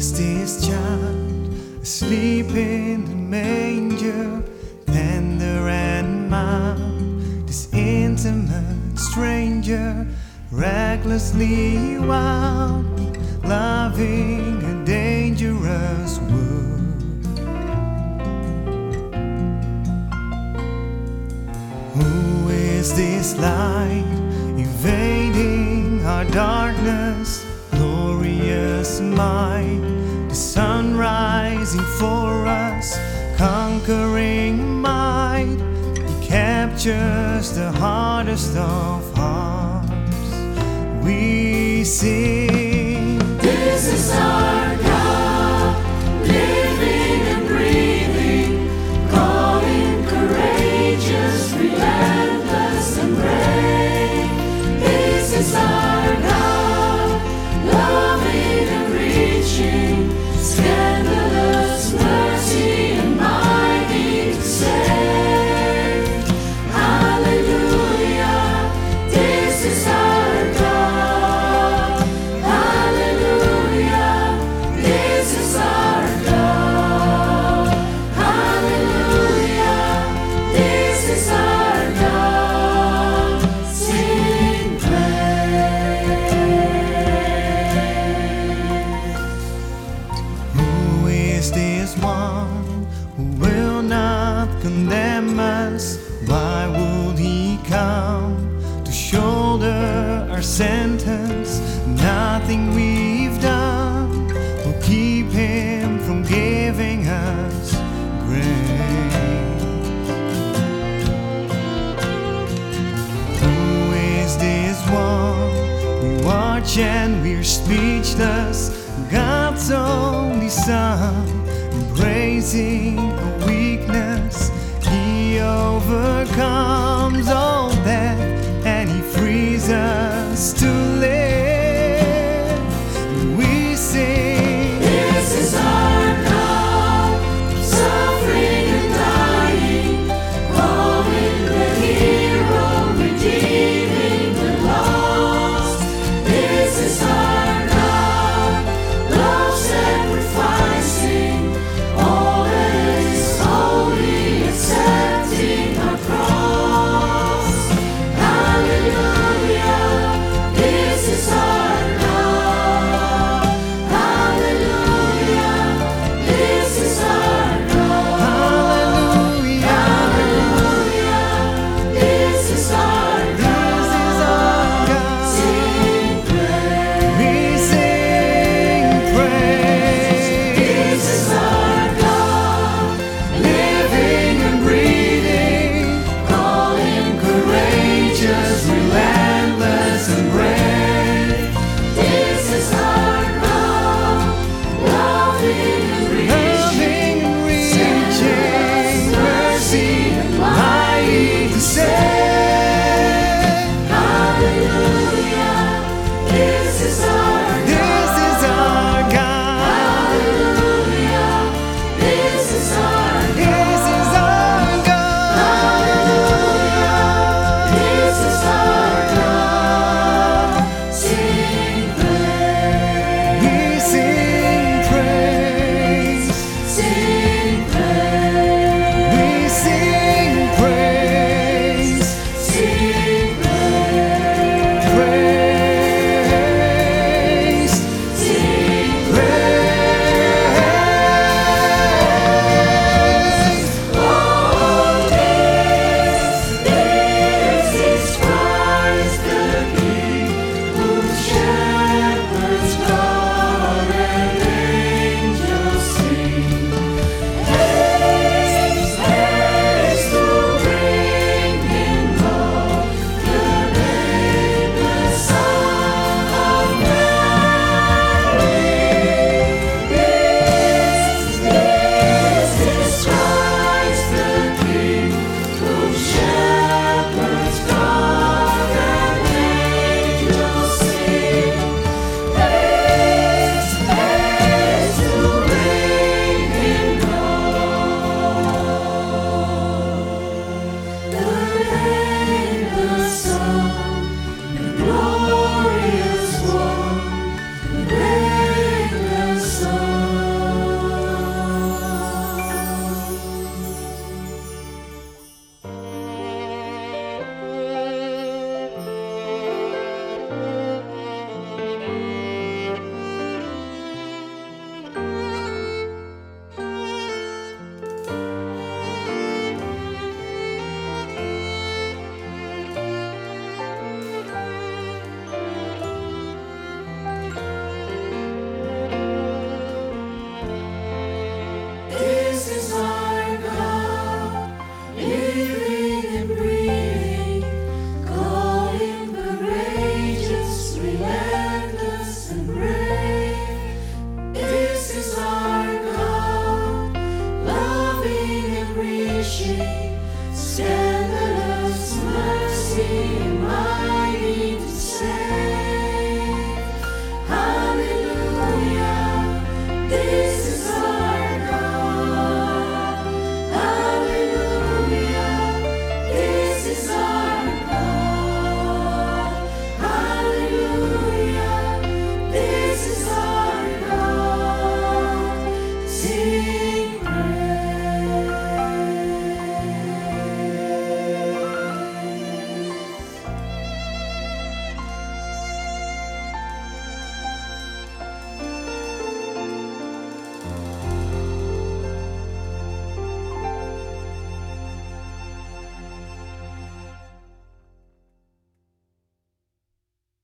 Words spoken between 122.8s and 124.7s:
a weakness,